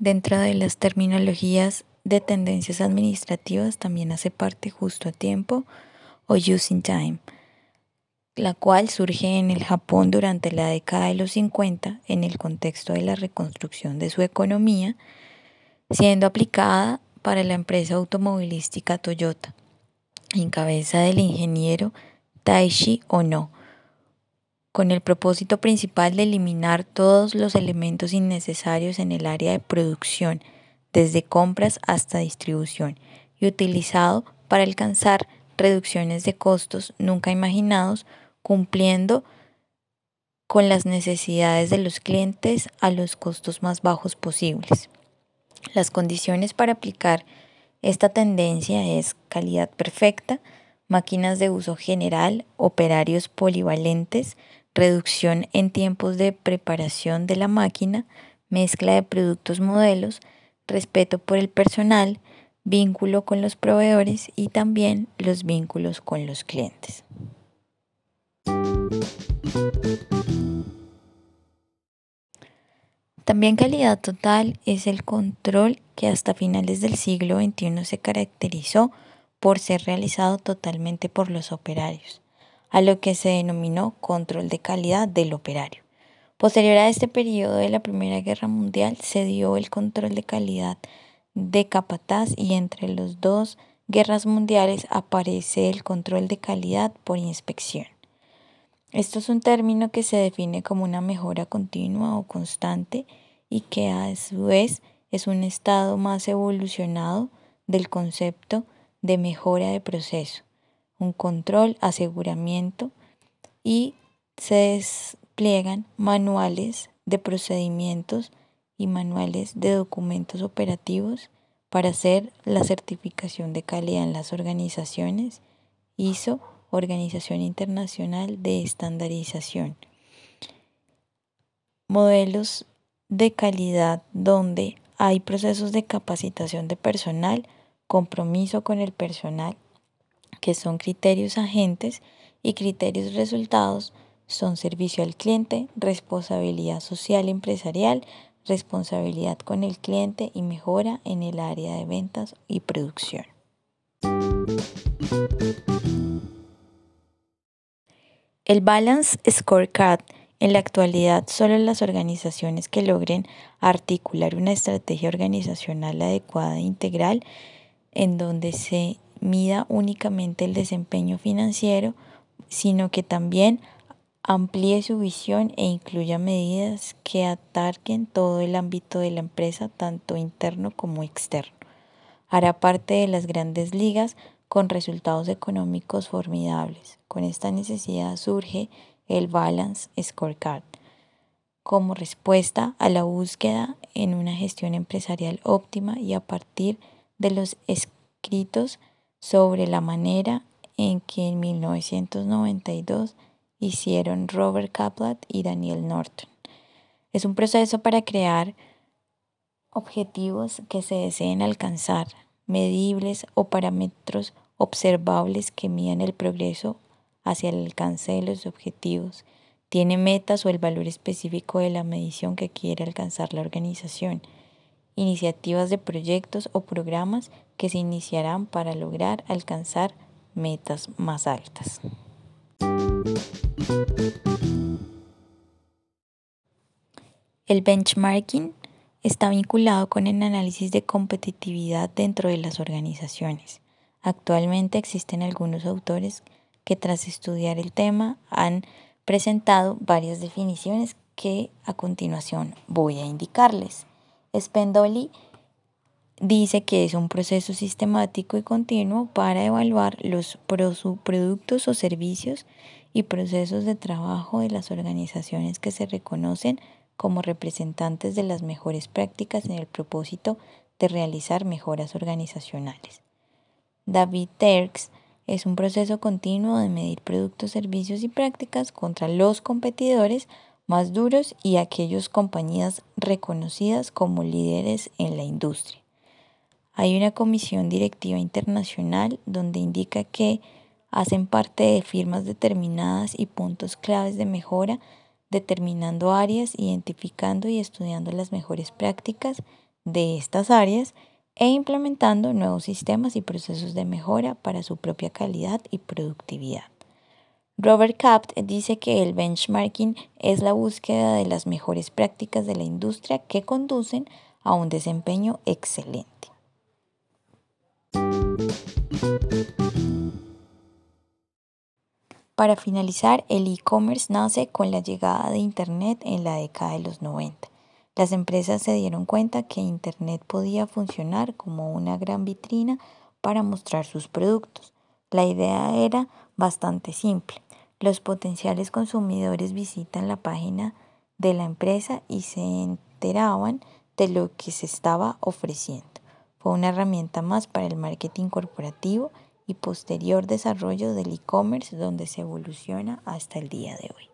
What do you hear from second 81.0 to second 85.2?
por los operarios, a lo que se denominó control de calidad